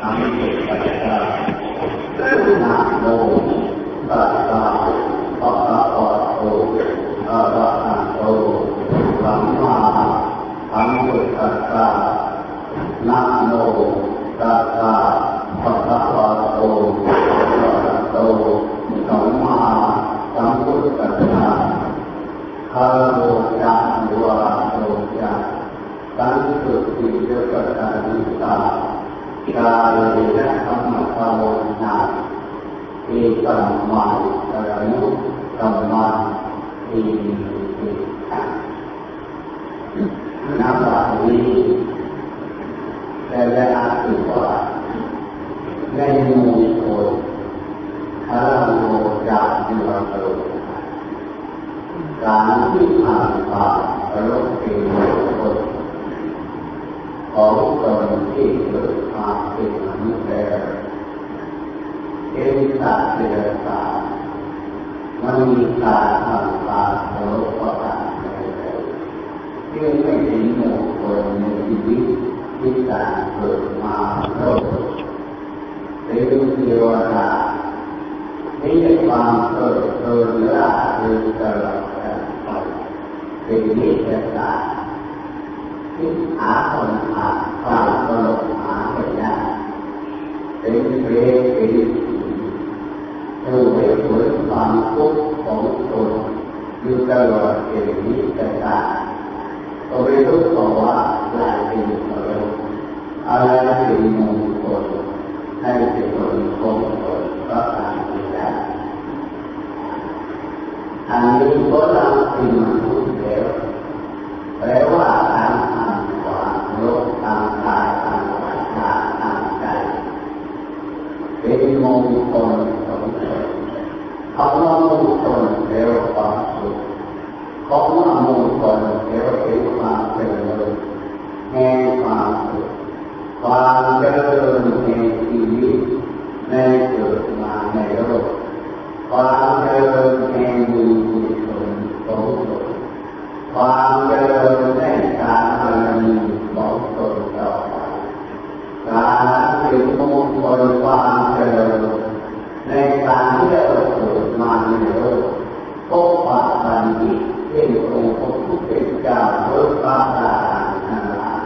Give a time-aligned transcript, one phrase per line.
[0.00, 1.16] สัมพุทธัจจา
[2.62, 3.04] นะโม
[4.10, 4.62] ตัสสะ
[5.40, 6.40] ภะคะวะโต
[7.28, 8.22] อะระหะโต
[9.22, 9.76] สัมมา
[10.72, 11.86] สัมพุทธัสสะ
[13.08, 13.52] นะโม
[14.40, 14.94] ตัสสะ
[15.62, 16.58] ภะคะวะโต
[17.06, 18.16] อะระหะโต
[19.08, 19.58] สัมมา
[20.34, 21.48] สัมพุทธัสสะ
[22.72, 23.18] คาโร
[23.62, 24.38] จังวะ
[24.70, 24.76] โต
[25.18, 25.40] จัง
[26.16, 28.56] สันตุติโยกตานิตา
[29.54, 29.96] กาย
[30.34, 31.42] และธรรมภาว
[31.82, 31.96] นา
[33.06, 33.10] เอ
[33.44, 34.04] กรรมา
[34.52, 35.04] ตระยุ
[35.60, 36.06] กรรมา
[36.88, 37.32] ทีติ
[40.60, 41.50] นับวันนี้
[43.28, 44.46] แต่ละอาทิตย์ว่า
[45.96, 47.14] ในมุมโคน
[48.26, 48.84] คาราโล
[49.28, 50.26] จากจุฬาโล
[52.22, 53.80] การที่ผ่านผ่าน
[54.30, 54.94] รถเป็นค
[55.54, 55.56] น
[57.34, 60.60] ของตนที่เกิดมาเป็นมนุษย์แล้ว
[62.32, 64.00] เป็นสัตว์เดรัจฉาน
[65.22, 66.25] มันมีการ
[69.78, 72.04] ที่ไม่ถึงมงคลในชีวิต
[72.58, 73.96] ที่การเกิดมา
[74.36, 74.64] โลก
[76.04, 77.28] เป็นเทวดา
[78.60, 82.48] ที่มีความเกิดเกิดละเกิดตลอดกันไป
[83.44, 83.96] เป็นนิจ
[84.36, 84.50] จา
[85.94, 87.26] ที่หาคนหา
[87.62, 89.34] ความตลกหาไม่ได้
[90.60, 91.74] เป็นเรื่องเป็น
[93.44, 96.10] ดูให้ผลความทุกข์ของตน
[96.80, 98.95] อยู่ตลอดเป็นนิจตา
[99.88, 100.94] ก็ไม่รู้บอกว่า
[101.30, 102.30] อะไรเป็นอะไร
[103.28, 103.48] อะไร
[103.86, 104.84] เป็นมงคล
[105.60, 107.96] ให้เป็นผลของตนก็ตาม
[108.34, 108.46] ได้
[111.08, 111.32] อันนี้
[111.72, 113.46] ก็เราเป็นมนุษย์แล้ว
[114.58, 119.64] แปลว่าการทำความลดทางกายทางวาจาทางใจ
[121.40, 122.65] เป็นมงคล
[154.40, 155.22] มาในโลก
[155.90, 157.18] พบปะบัณฑิต
[157.50, 158.70] เช่นองค์พระพุทธ
[159.02, 160.32] เจ้าพระพระรา
[160.88, 161.44] ทั้งหลาย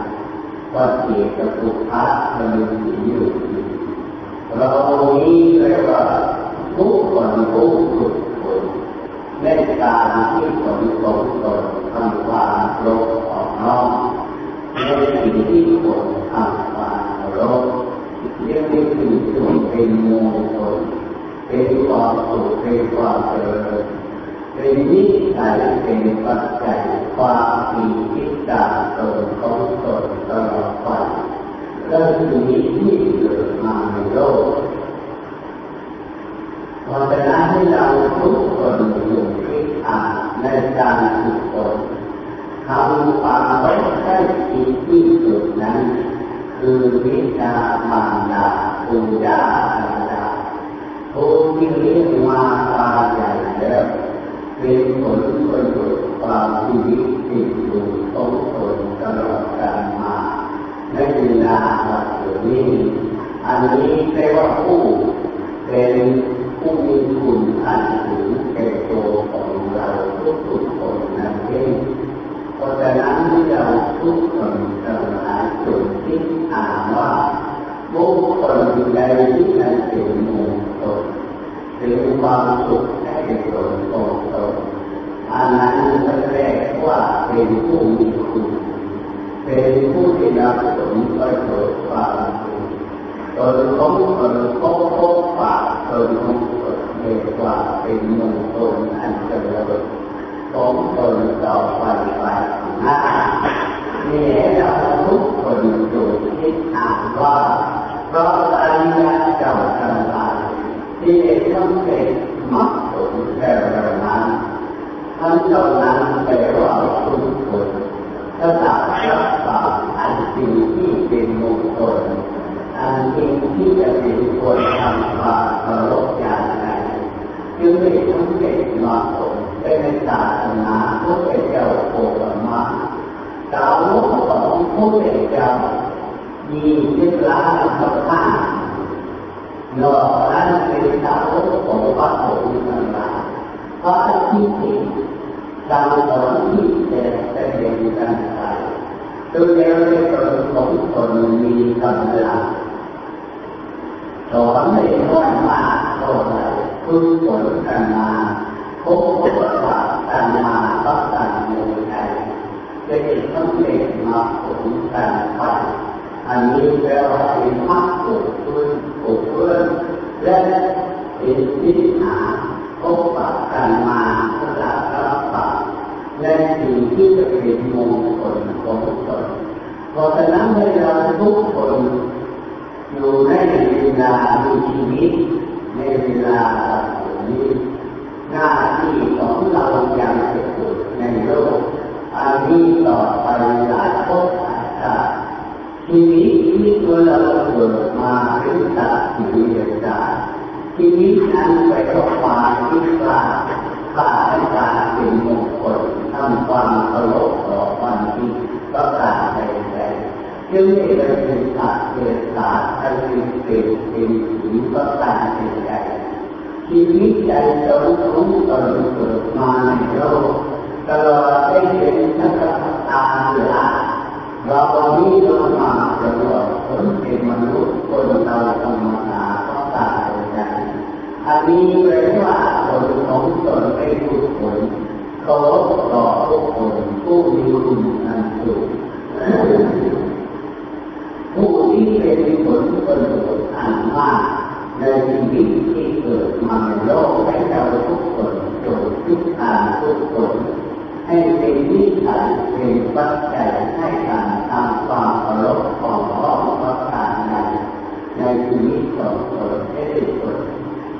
[0.73, 2.05] วัดเจตปุพพะ
[2.37, 2.49] มัน
[2.83, 3.25] มีอยู่
[4.57, 4.69] เรา
[5.17, 6.03] นี้เรียกว่า
[6.77, 8.61] ทุกคนทุกคน
[9.41, 9.47] ใน
[9.81, 11.63] การที่ตนตนตน
[11.93, 13.89] ทำความโลภออกนอก
[14.73, 14.77] ใน
[15.21, 17.01] สิ่งที่ตนทำความ
[17.35, 17.63] โลภ
[18.43, 20.50] เรียกว่าสิ่งที่เป็นมงคล
[21.51, 23.85] เป็นความสุขเป็นความเจริญ
[24.53, 25.01] เป็นนิ
[25.37, 26.79] สัยเป็นปัจจัย
[27.15, 28.63] ความมีทิฏฐา
[28.97, 30.87] ตนของตนตลอดไป
[31.87, 32.43] และสิ่ง
[32.77, 34.45] ที่เกิดมาในโลก
[36.83, 37.85] เพราะฉะนั้นให้เรา
[38.19, 40.45] ทุกคนอยู่ที่อ่านใน
[40.77, 41.75] การฝึกฝน
[42.67, 43.73] ทำความไว้
[44.03, 44.15] ให้
[44.51, 45.79] ดีที่สุดนั้น
[46.59, 47.53] คือวิชา
[47.89, 48.47] มารดา
[48.87, 49.41] ปุญญา
[51.13, 52.41] ผู้ที่เลี้ยงมา
[52.73, 53.29] ตาใหญ่
[53.61, 53.85] แล้ว
[54.59, 57.83] เป็นผลประโยชน์ความชีวิตที่อยู่
[58.13, 60.15] ของตนตลอดกาลมา
[60.93, 61.89] ในเวลาแบ
[62.35, 62.69] บนี้
[63.45, 64.81] อันนี้เรียกว่าผู้
[65.67, 65.93] เป็น
[66.59, 69.87] ผู้มีคุณอันสูงแก่ตัวของเรา
[70.47, 71.73] ทุกๆคนนั่นเอง
[72.55, 73.17] เพราะฉะนั้น
[73.49, 73.63] เรา
[74.01, 74.55] ทุกคน
[74.85, 76.23] ทั้งหาจงคิด
[76.53, 77.11] อ่านว่า
[77.93, 78.59] บุคคล
[78.95, 78.99] ใด
[79.33, 80.70] ที่นั้นเป็นมงคล
[82.21, 84.53] ความสุขให้ตนส่วนของตน
[85.31, 85.75] อันนั้น
[86.31, 88.47] เรียกว่าเป็นผู้มีคุณ
[89.45, 92.63] เป็นผู้ที่รับผลประโยชน์ความสุข
[93.37, 95.53] ตนของตนพบพบปะ
[95.89, 99.81] ตนของตนเรียกว่าเป็นมงคลอันเจริญ
[100.53, 101.83] ของตนต่อไป
[102.17, 102.23] ไป
[102.81, 102.97] หน้า
[104.07, 104.71] เนี่ยเรา
[105.05, 105.59] ทุกคน
[105.91, 106.07] อยู่
[106.39, 107.37] คิดอ่านว่า
[108.09, 109.01] เพราะอริย
[109.39, 110.10] เจ้าทั้ง
[111.01, 111.19] ที่
[111.53, 112.07] ทั้งเป็น
[112.53, 113.69] มรรคผลแต่ละ
[114.03, 114.23] นั้น
[115.19, 116.00] ท่านเหล่านั้น
[143.83, 144.81] ที่ผิด
[145.71, 147.01] ดังสอนที่จะ
[147.33, 148.39] ได้เรียนกันไป
[149.31, 151.11] โดยแล้วได้ประสงค์คน
[151.43, 152.41] มีกำลัง
[154.31, 155.61] สอนให้ว่ามา
[155.99, 156.53] โตเลย
[156.85, 158.09] ฝึกฝนกันมา
[158.83, 159.01] พบ
[159.39, 159.77] ว่า
[160.09, 161.51] การมาก็การใน
[161.89, 161.95] ใจ
[162.87, 164.63] จะเห็นต้องเด็กมาผล
[164.93, 165.41] กันไป
[166.27, 168.67] อันนี้แปลว่าเป็นมรรคผลด้วย
[169.01, 169.61] ผลด้วย
[170.23, 170.37] และ
[171.17, 172.15] เป็นวิหา
[172.97, 174.01] บปะกันมา
[174.39, 175.57] สละรับปาก
[176.21, 178.77] และสิ่งที่จะเป็นมงคลของ
[179.07, 179.25] ตน
[179.91, 181.75] เพราะฉะนั้นให้เราทุกคน
[182.93, 183.33] อยู่ใน
[183.69, 185.11] เวลามีชีวิต
[185.75, 186.39] ในเวลา
[187.27, 187.45] นี้
[188.31, 188.47] หน้า
[188.79, 189.65] ที่ของเรา
[189.97, 191.59] อย่างสุดในโลก
[192.15, 193.27] อันนี้ต่อไป
[193.69, 195.13] หลายภพหลายชาติ
[195.87, 197.17] ชีวิตที่ตัวเรา
[197.51, 200.10] เกิดมาเป็นสัตว์ที่มีใจชีวิตนั้
[201.49, 203.19] นไปกับความคิดกล้า
[203.95, 205.79] ขล้าในการเป็นมงคล
[206.13, 208.31] ทำความเคารพต่อความคิด
[208.73, 210.85] ประกาใดๆจึงได้
[211.23, 214.09] เป็นศาสตร์เกิดศาสตร์อันเป็นเป็นเป็น
[214.41, 217.31] สีประการใดๆชีวิตใจ
[217.63, 218.09] เราต้
[218.49, 218.65] ตน
[218.95, 220.31] เกิดมาในโลก
[220.87, 221.20] ตลอด
[231.45, 231.80] อั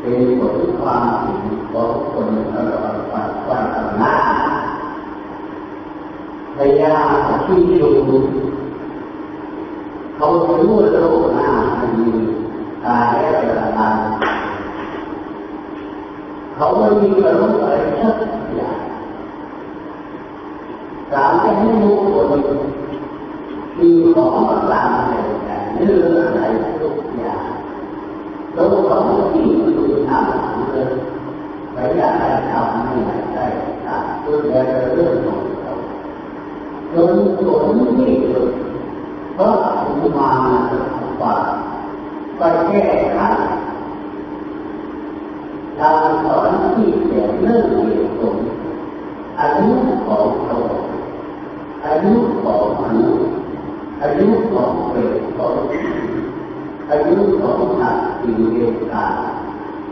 [0.01, 1.35] เป็นผลความดี
[1.71, 3.65] ของคนตลอดวันวัน
[3.99, 4.15] หน้า
[6.57, 7.09] พยายาม
[7.45, 7.91] ที่ดู
[10.15, 10.27] เขา
[10.59, 11.49] รู้โลกหน้า
[11.97, 12.05] มี
[12.85, 13.95] กายและประทาน
[16.55, 18.15] เขาไม่มีกระรู้อะไรสัก
[18.57, 18.79] อย่าง
[21.11, 22.41] สามจะให้รู้คน
[23.79, 26.41] มีของต่างๆเรื่องอะไร
[26.81, 27.45] ทุกอย่าง
[28.53, 30.89] เราของที่มั นดูทำเลย
[31.73, 32.95] ไปอยากให้ทำไม่
[33.33, 33.45] ได้
[33.85, 35.73] ตัดตัวเเรื่องของเรา
[36.93, 38.51] จนผลที่เกิด
[39.35, 39.55] เพราะ
[39.87, 40.29] อุมา
[41.21, 41.35] ว่า
[42.37, 42.79] ไปแก้
[43.13, 43.19] ไข
[45.79, 48.37] ทางสอนที่เสียเรื่องเหตุผล
[49.39, 49.69] อายุ
[50.07, 50.57] ของเรา
[51.85, 53.27] อายุของมนุษย์
[54.03, 55.55] อายุของเปรตของ
[56.89, 59.13] อายุของสัตว์สิ่งเดียวกัน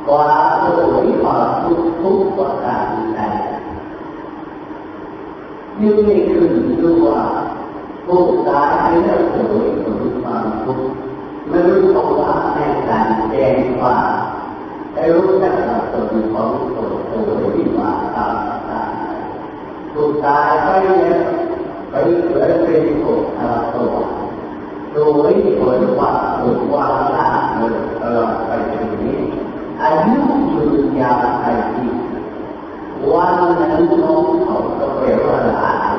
[0.08, 0.28] กว่า
[0.62, 0.68] โด
[1.06, 2.86] ยความทุกทุกประการ
[3.16, 3.22] ใด
[5.80, 7.22] ยิ่งไม่ขึ้นดูว่า
[8.06, 9.68] ผู้ตายแล้วโดย
[10.22, 10.88] ความทุกข์
[11.50, 12.60] ไม่รู้ตัวว่าใน
[12.90, 13.96] การแจ้งว่า
[14.94, 15.54] ให้รู้จัก
[15.92, 18.36] ตนของตนโดยกว่าตาม
[18.70, 18.90] ตาม
[19.94, 21.18] ถูกตายไปเนี่ย
[21.92, 21.96] ไป
[22.28, 23.94] เกิดเป็นผู้ตาตัว
[24.94, 24.98] โด
[25.32, 26.86] ยผลว่าถูกว่า
[27.16, 28.49] ละเลยตลอดไปถึงนี้
[29.90, 30.18] อายุ
[30.52, 31.92] ยืนยาวไปที่
[33.12, 35.96] วันนั้นน้องเขาก็แปลว่าหลาย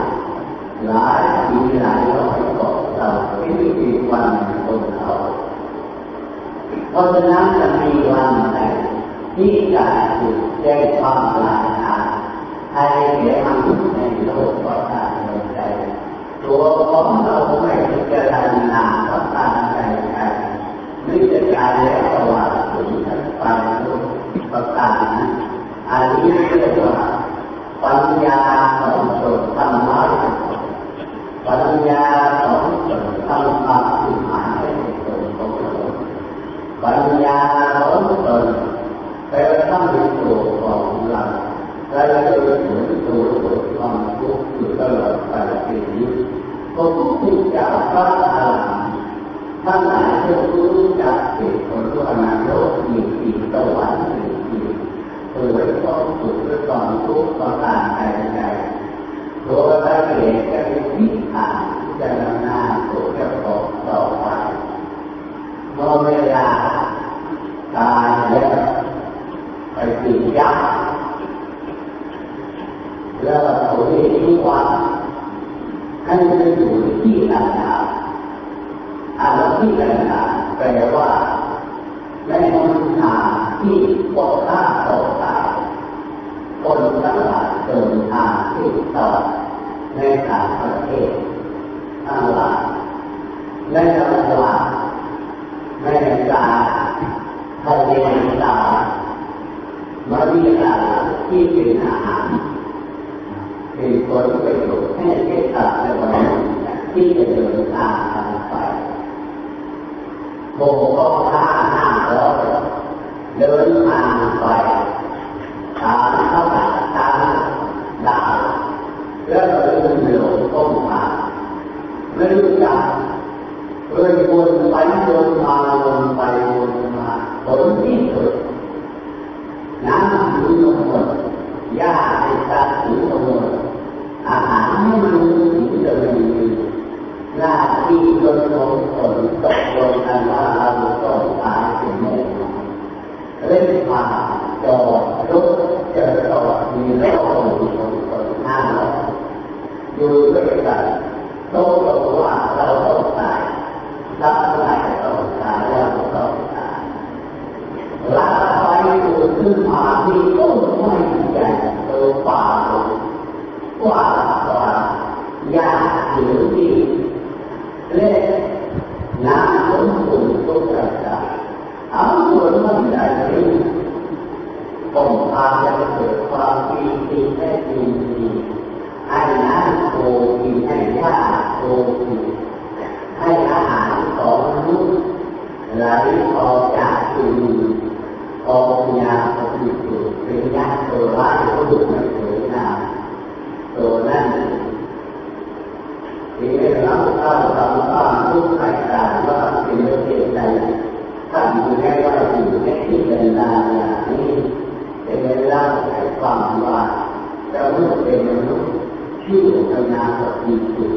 [0.87, 3.49] หลายปีหลายร้อยกว่าเราไม่
[3.80, 4.28] มีวัน
[4.66, 5.12] คนเขา
[6.90, 8.59] เพราะฉะนั้นจะมีวันไหน
[9.37, 9.85] ที่จะ
[10.18, 12.06] ถูกแจ้งความลายทาง
[12.75, 12.87] ให้
[13.20, 15.11] แก่มนุษย์ในโลกก็ตาม
[15.54, 15.61] ใจ
[16.42, 17.37] ตัวของเรา
[55.97, 61.49] กิดความสุขหรือความทุกข์ประการใดๆตัวสาเหตุจะเป็นวิถา
[62.00, 62.59] จะนำหน้า
[62.90, 64.26] ตัวจะตกต่อไป
[65.75, 66.49] เมื่อเวลา
[67.76, 68.49] ตายแล้ว
[69.73, 70.64] ไปติดยักษ์
[73.25, 74.61] แล้วก็เขาเรียกว่า
[76.04, 79.28] ให้ไปอยู่ที่ต่างๆอา
[79.59, 80.66] ที่ต่างๆแปล
[80.97, 81.11] ว่า
[82.26, 82.90] ในมนุษย์
[83.61, 83.76] ที่
[84.16, 84.59] ปกป้
[86.72, 89.08] คนตลาดเดินทางที่ต่อ
[89.96, 91.10] ในต่างประเทศ
[92.06, 92.60] ตลาด
[93.72, 94.00] ในต
[94.42, 94.64] ลาด
[95.82, 95.86] ใน
[96.32, 96.46] ตา
[97.64, 97.90] ทะเล
[98.28, 98.56] ตลา
[100.10, 100.74] มาวิลา
[101.28, 102.26] ที่เป็นอาหาร
[103.74, 106.26] เป็นคนไปดูแค่น์ให้เกิดในวัน
[106.92, 107.96] ที่จะเดินทาง
[108.50, 108.54] ไป
[110.56, 110.60] โบ
[110.96, 112.26] ก็ฆ่าห้าร้อ
[113.38, 114.10] เดินมา
[132.90, 133.47] ถึงลงหมด
[134.28, 136.26] อาหารไม่รู้ถึงจะมี
[137.38, 137.54] หน้า
[137.87, 140.66] ที่ตนลงตนตกลงกันว่าเรา
[141.04, 142.14] ต้องตายเสียแน่
[143.47, 144.02] เล่นผ่า
[144.64, 145.49] จอดรถ
[145.92, 148.85] เจอจอดมีรถคนตนหน้าเรา
[149.97, 150.82] อยู่ด้วยกัน
[151.50, 151.54] โต
[151.85, 153.40] บอกว่าเราต้องตาย
[154.23, 156.80] รับเมื่อไหร่ต้องตายแล้วต้องตาย
[158.16, 158.30] ลา
[158.62, 160.92] ไปดูขึ้นมาที่ต้นไม้
[161.32, 161.47] ใหญ่
[161.87, 161.90] โต
[162.26, 162.40] ป่า
[163.80, 164.02] กว่า
[164.47, 164.66] กว่า
[165.52, 165.70] หญ้า
[166.12, 166.73] หรือที่
[167.94, 168.23] เล็ก
[169.26, 171.26] น้ำล้นฝุ่นตกกระจาย
[171.92, 173.47] เอาส่วนมันใหญ่นี้
[174.94, 176.80] ต้องพาจะเกิดความปี
[177.11, 178.23] ติให้ดีดี
[179.09, 179.97] ให้น้ำโต
[180.40, 181.14] กินให้หญ้า
[181.59, 181.62] โต
[182.00, 182.23] กิน
[183.18, 184.94] ให้อาหารของมนุษย์
[185.76, 185.85] ไหล
[186.38, 187.40] ออกจากตัว
[188.49, 192.78] ออกยาปฏิจุเป็นยาตัวร้ายก็ดูไม่สวยงาม
[193.76, 194.26] ตัวนั้น
[196.37, 196.50] ที่
[196.82, 200.00] เราเข้าทำบ้านทุกรายการว่าเป็นเรื่อง
[200.37, 200.40] ใด
[201.30, 204.28] ถ้าอยู่ในว่าอยู่ในที่เป็นนานอย่างนี้
[206.20, 206.80] ความว่า
[207.50, 208.72] เราเมื่อเป็นมนุษย์
[209.24, 210.92] ชื่อพนาปฏิจุด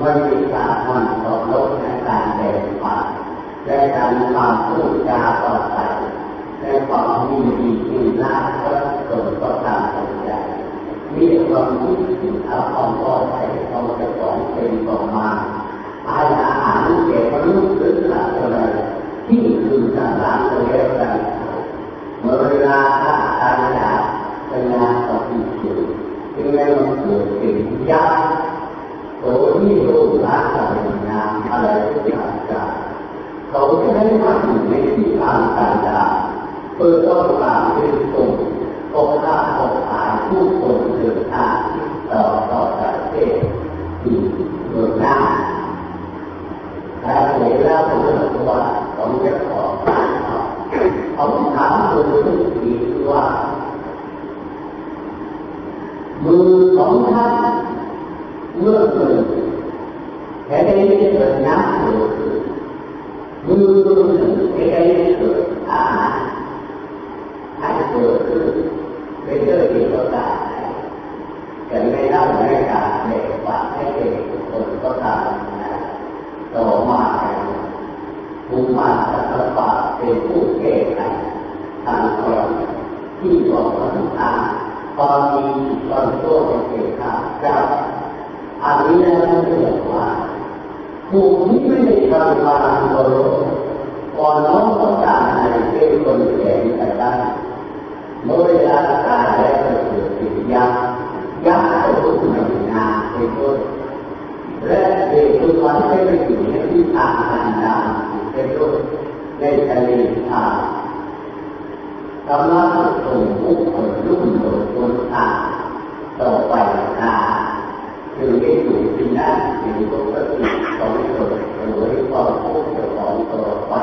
[0.00, 3.06] วันวิชามันต่อโลกในการแบ่งปัน
[3.66, 5.78] และการความพูดจาต่อไป
[6.60, 8.72] และความมีดีที่น่าก็
[9.06, 10.30] เกิดต่อการสนใจ
[11.14, 13.34] มีความคิดถึงเอาความพอใจ
[13.70, 15.28] ความจะของเป็นต่อมา
[16.08, 16.20] อา
[16.62, 18.58] หารแก่มนุษย์หรือสัตว์อะไร
[19.26, 21.16] ที่คือการล้างตัวเองกัน
[22.20, 23.97] เมื่อเวลาถ้าการ
[24.58, 25.78] อยากเป็นงานต่อที่สุด
[26.34, 27.56] จึงได้มันเกิดเป็น
[27.90, 28.30] ยักษ์
[29.22, 30.74] ตัวที่รู้ล้างอะไร
[31.08, 32.68] งานอะไรทุกอย่างกัน
[33.48, 36.02] เขาจะได้มาอยู่ในที่ทางการดา
[36.74, 38.30] เพื่อต้องการเป็นส่ง
[38.92, 39.60] โอกาสโอ
[39.90, 41.56] กาสผู้คนเดินทาง
[42.10, 43.36] ต่อต่อประเทศ
[44.02, 44.16] ที่
[44.70, 45.16] เมืองหน้า
[47.00, 48.60] แต่เวลาผมรู้ว่า
[48.96, 49.60] ผมจะขอ
[51.16, 52.72] ผมถามคุณทุกที
[53.10, 53.22] ว่า
[56.24, 57.32] มือของท่าน
[58.58, 59.24] เมื่อเกิด
[60.46, 60.74] แค่ได้
[61.14, 62.40] เกิดน้ำเกิด
[63.46, 63.68] มือ
[64.52, 64.82] แค่ได้
[65.18, 66.12] เกิดอาหาร
[67.58, 68.54] ให้เกิดขึ้น
[69.24, 70.26] ไม่เจอที่เราได้
[71.70, 74.14] จะไม่ได้ไม่การเด็กว่าให้เด็ก
[74.50, 75.24] คนก็ตาม
[75.62, 75.72] นะ
[76.54, 77.02] ต่อมา
[78.48, 81.00] ภูมิมาสัตว์ป่าเป็นผู้แก้ไข
[81.84, 82.66] ทางกรณี
[83.18, 83.86] ที่บอกว่า
[84.18, 84.38] ทาง
[84.98, 85.46] ความดี
[85.88, 87.56] ความชั่วเป็นเกิดข้าเจ้า
[88.64, 90.06] อันนี้นะมันเรียกว่า
[91.08, 93.34] ผู้ที่ไม่ได้ทำความเคารพ
[94.16, 97.12] ก่อนน้องต้องการอะไรเป็นคนแก่ไปได้
[98.24, 100.70] เมื่อเวลาตายแล้วจะเกิดปิยัก
[101.46, 102.38] ยักษ์จะรู้ใน
[102.72, 103.58] นาเป็นต้น
[104.66, 107.76] และเด็กทุกวันไม่ไปอยู่ในที่ทางอันดา
[108.32, 108.72] เป็นต้น
[109.40, 109.90] ในทะเล
[110.30, 110.67] ทราง
[112.30, 112.68] กำลัง
[113.04, 115.36] ส่งผู้คนรุ่นโดยคนทาง
[116.20, 116.54] ต่อไป
[117.00, 117.16] นา
[118.16, 120.38] คือไม่อยู่ที่นั่นอยู่ปกติ
[120.78, 121.30] ของตน
[121.76, 122.62] หรือความพูด
[122.96, 123.74] ของตัวไป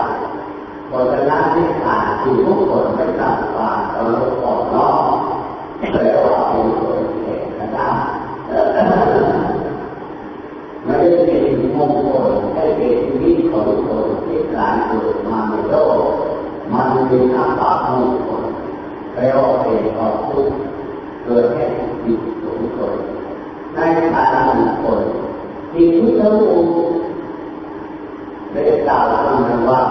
[0.88, 4.04] เพราะฉะนั้นที่ผ่านคือทุกคนไม่ต่างผ่านเรา
[4.44, 5.18] ออกนอก
[5.92, 7.96] แล้วเป็นคนเก่งนะครับ
[10.86, 11.44] ไม่ได้เป็น
[11.76, 16.00] มงคลได้เป็นวิตของคนที่การเกิดมาในโลก
[16.72, 17.55] มันเป็นอาภาม
[19.26, 20.58] แล้วเป็นความทุกข์
[21.24, 21.66] เกิดแค่
[22.04, 22.94] จิตสูงสุด
[23.76, 23.80] ใน
[24.14, 25.00] ฐานะมงคล
[25.72, 26.74] ที่พุทธองค์
[28.52, 29.04] ได้กล่าว
[29.50, 29.82] คำว่า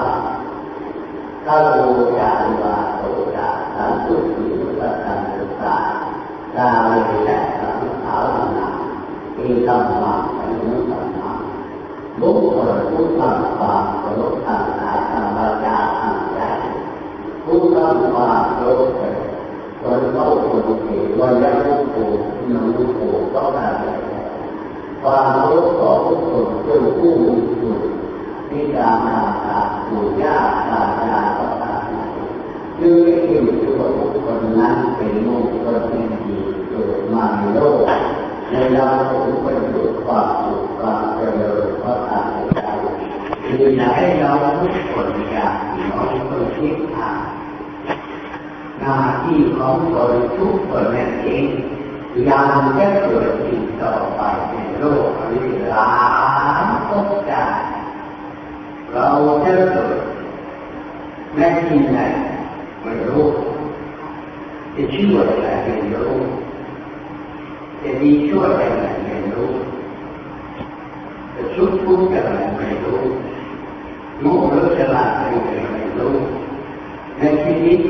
[1.44, 1.80] ถ้าโล
[2.18, 3.02] จาริวาโต
[3.36, 4.44] จาสันตุสี
[4.80, 5.76] สัตตันตุตา
[6.56, 8.68] ดาเวนะสังขารนา
[9.34, 11.30] เอตัมมาเป็นมุตัมมา
[12.20, 16.40] บุคคลผู้ทำความเคารพทางกายทางวาจาทางใจ
[17.44, 18.60] ผู้ทำความเค
[20.02, 22.10] ริโภคตัวเองวายรู้ตัว
[22.54, 23.74] นังรู้ตัวต้องการ
[25.02, 27.80] ความรู้ต่อผู้คนเป็นผู้มีสุข
[28.48, 29.58] ที่ตามหาตา
[29.88, 30.36] ปุญญา
[30.68, 31.72] ตาญาตา
[32.78, 35.53] จึงได้เห็นตัวบุคคลนั้นเป็นโลก
[49.24, 51.46] ที่ของตนทุกคนนั่นเอง
[52.28, 55.92] ยังจะเกิดสิ่งต่อไปในโลกนี้หลา
[56.60, 57.64] ยภพชาติ
[58.92, 59.08] เรา
[59.44, 59.98] จะเกิด
[61.34, 61.98] แม้ที่ไหน
[62.82, 63.24] ไม่รู้
[64.74, 66.14] จะชื่ออะไรไม่รู้
[67.82, 68.62] จะดีช่วอะไร
[69.04, 69.52] ไม่รู้
[71.34, 73.02] จะชุบทุกข์อะไรไม่รู้
[74.20, 75.26] โง่หรือฉลาดอะไร
[75.72, 76.14] ไม่รู้
[77.18, 77.80] ในชีวิต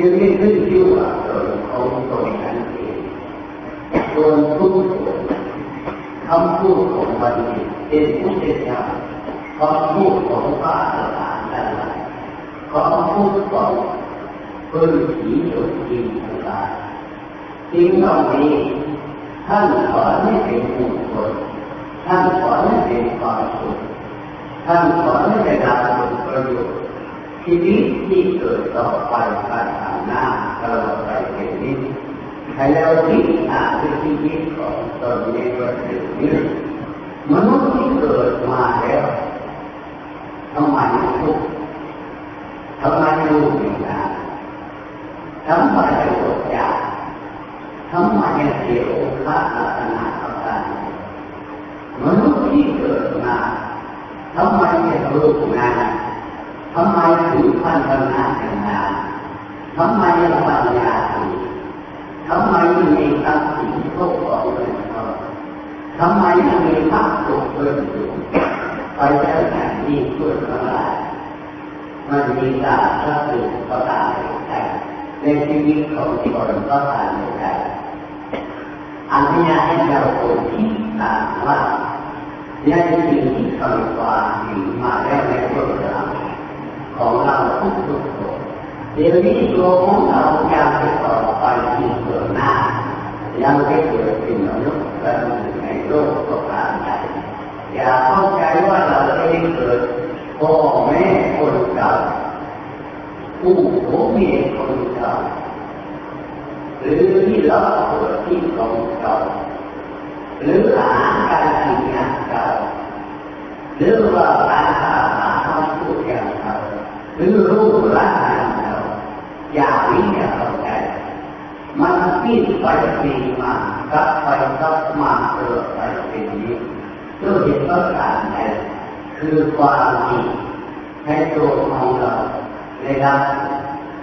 [0.00, 2.98] ยังไม่ขึ้นชื่อว่าตนของตนนั้นเอง
[4.14, 5.18] ตนทุกคน
[6.26, 7.34] คำพูดของมัน
[7.88, 8.80] เป็นผู้เจ้า
[9.58, 11.98] คำพูดของพระอรหันต์ทั้งหลาย
[12.72, 13.72] คำพูดของ
[14.70, 16.70] พื้นผีสุขีทั้งหลาย
[17.72, 18.52] สิ่งเหล่านี้
[19.46, 21.32] ท่านสอนให้เป็นบุญผล
[22.06, 23.78] ท่านสอนให้เป็นความสุข
[24.66, 26.78] ท่านสอนให้ได้รับผลประโยชน์
[27.44, 29.14] ชีวิตที่เกิดต่อไป
[29.48, 30.22] ภายภาย หน้า
[30.60, 31.80] ตลอดไปเป็นนิจ
[32.54, 33.70] ให้เราคิดอ่าน
[34.02, 36.36] ชีวิตของตนเองว่าถึงนี้
[37.32, 39.06] มนุษย์ที่เกิดมาแล้ว
[40.54, 40.78] ทำไม
[41.20, 41.46] ทุกข์
[42.80, 44.00] ทำไมรู้ไม่ได้
[45.46, 45.78] ทำไม
[46.20, 46.76] อดอยาก
[47.92, 48.22] ทำไม
[48.60, 50.62] เสียโอกาสลักษณะประการ
[52.02, 53.36] มนุษย์ที่เกิดมา
[54.36, 55.86] ทำไมไม่รู้งาน
[56.74, 56.98] ทำไม
[57.32, 58.92] ถึงพันธนากันนาน
[59.78, 60.04] ทำไม
[60.48, 61.28] ปัญญาดี
[62.28, 62.54] ทำไม
[62.96, 65.12] มีทรัพย์สินพวกของเงินทอง
[65.98, 66.24] ทำไม
[66.64, 68.14] มีพระสุขเพิ่มสูง
[68.96, 70.94] ไปแล้วแต่ที่ช่วยทั้งหลาย
[72.08, 74.06] มันมีการทรัพย์สินก็ตาม
[74.48, 74.52] ใจ
[75.22, 77.44] ในชีวิตของคนก็ตามใจ
[79.12, 80.66] อันนี้ให้เราคนที่
[81.00, 81.58] ตามว่า
[82.68, 82.72] ใน
[83.08, 85.98] สิ่งที่ทำความดีมาแล้วในตัวเรา
[86.96, 88.17] ของเราทุกทุกคน
[88.98, 92.52] เดี๋ยวนี้ตัวของเรายังไปต่อไปที่เกิดหน้า
[93.42, 95.18] ยังไม่เกิดเป็นมนุษย์กัน
[95.62, 96.88] ในโลกก็ตามใจ
[97.74, 99.80] อย่าเข้าใจว่าเราได้เกิด
[100.38, 100.50] พ่อ
[100.86, 101.02] แม่
[101.36, 101.90] คนเก่า
[103.40, 103.56] ผู้
[103.86, 105.10] ผัวเมีคนเก่า
[106.80, 107.58] หรือที่เรา
[107.88, 109.14] เกิดที่ของเก่า
[110.42, 112.44] หรืออาหารการกินอย่างเก่า
[113.76, 116.54] หรือว่าการทำอาหารพูดอย่างเก่า
[117.16, 118.76] หรือรู้ปร่างอย่างเก่า
[119.54, 120.68] อย่างนี้เนี่ยเข้าใจ
[122.28, 122.66] มันไป
[123.02, 123.52] ปีมา
[123.92, 124.26] กับไป
[124.60, 126.54] กับมาเกิดไปเป็นนี้
[127.20, 128.38] ด้วยเหตุประการใด
[129.18, 130.20] คือความดี
[131.04, 132.12] ให้ตัวของเรา
[132.80, 133.20] ได้รับ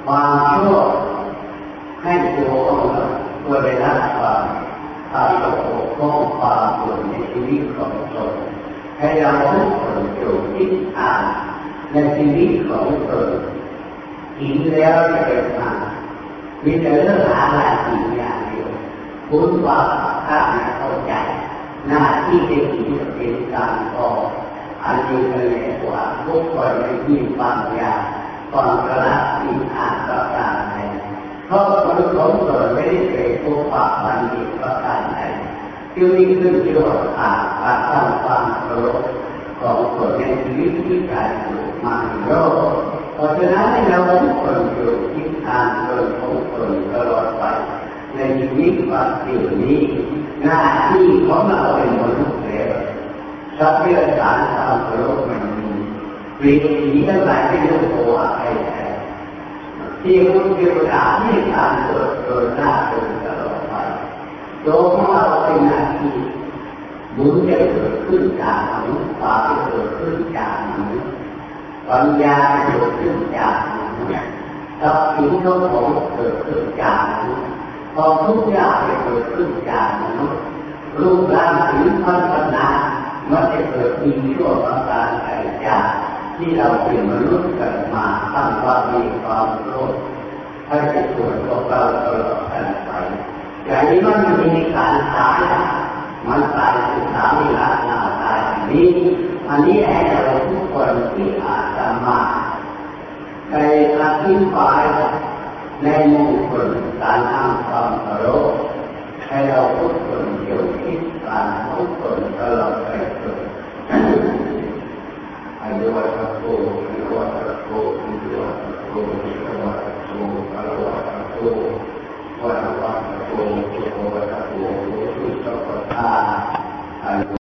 [0.06, 0.76] ความชั่ว
[2.04, 3.06] ให้ตัวของเรา
[3.44, 4.44] ตัวได้รับความ
[5.12, 5.58] ความตก
[6.00, 8.34] บกความส่วนในชีวิตของตน
[9.00, 11.24] ให้เราทุกคนจงคิดอ่าน
[11.92, 13.30] ในชีวิตของตน
[14.38, 15.72] กินแล้วจะเกิดมา
[16.66, 18.70] มีแต่เรื่องหาอะไรกินอย่างเดียว
[19.30, 19.80] คุณว่า
[20.28, 21.14] ถ้าไม่เข้าใจ
[21.88, 24.08] หน้าที่จะกินจะเป็นการพอ
[24.84, 28.02] อันนี้ก็เลยกว่าทุกคนไม่มีความอยาก
[28.52, 30.76] ความกระลักที่อานประการใด
[31.46, 35.20] เพราะคนของตนไม่ได้เคยพบปะบัณฑิตประการใด
[35.96, 39.04] จึงมีขึ้นชื่อว่าอานการตั้งความเคารพ
[39.60, 47.44] ของคนในชีวิตที่การอยู่มาในโลก เพราะฉะนั้นเราทุกคนอยู่ที่ทางเดินของคนตลอดไป
[48.16, 49.80] ในชีวิตความสิ่งนี้
[50.44, 52.74] หน้าที่ของเราเป็นมนุษย์แล้ว
[53.58, 55.70] ทรัพยากรทางโลกมันมี
[56.42, 58.48] วิถีทั้งหลายที่เรียกว่าไอ้
[60.02, 63.74] ที่คุณเทวดาที่ทางเกิดเกิดหน้าเกิดตลอดไป
[64.66, 66.14] ตัวของเราเป็นหน้าที่
[67.18, 71.15] บุญจะเกิดขึ้นจากมนุษย์ความจะเกิดขึ้นจากมนุษย์
[71.90, 74.32] ปัญญาเกิดขึ้นจากมนุษย์
[74.82, 77.50] ทรัพย์สินทั้งหมดเกิดขึ้นจากมนุษย์
[77.96, 80.42] ความทุกข์ยากเกิดขึ้นจากมนุษย์
[81.00, 82.68] รูปร่างผิวพรรณนา
[83.32, 85.30] มันจะเกิดมีชั่วประการใด
[85.66, 85.86] จาก
[86.38, 89.94] ที่เราเป็นมนุษย์เกิดมาตั้งว่ามีความโลภ
[90.68, 92.90] ให้จะตรวจพวกเราตลอดกันไป
[93.66, 94.18] อย่างนี้มัน
[94.56, 95.40] มีการตาย
[96.28, 98.40] มันตายศึกษามีลักหนาตาย
[98.72, 98.90] นี้
[99.50, 101.75] อันนี้ให้เราทุกคนที่อ่าจจะ
[102.08, 102.22] มา
[103.52, 103.56] ใน
[104.00, 104.84] อธิบาย
[105.84, 106.70] ในมุมคน
[107.02, 108.28] การทำความเคาร
[109.26, 112.90] ให้เราทุกคนอยู่ที่การทุกคนตลอดไป
[113.22, 113.40] จน
[115.62, 116.44] อายุวัฒโก
[116.86, 117.70] อายุวัฒโก
[118.02, 120.12] อายุวัฒโกอายุวัฒโก
[120.56, 121.38] อายุวัฒโก
[122.42, 123.32] วัฒวัฒโก
[123.72, 124.54] อายุวัฒโก
[125.16, 126.12] สุตตะปะทา
[127.06, 127.34] อายุ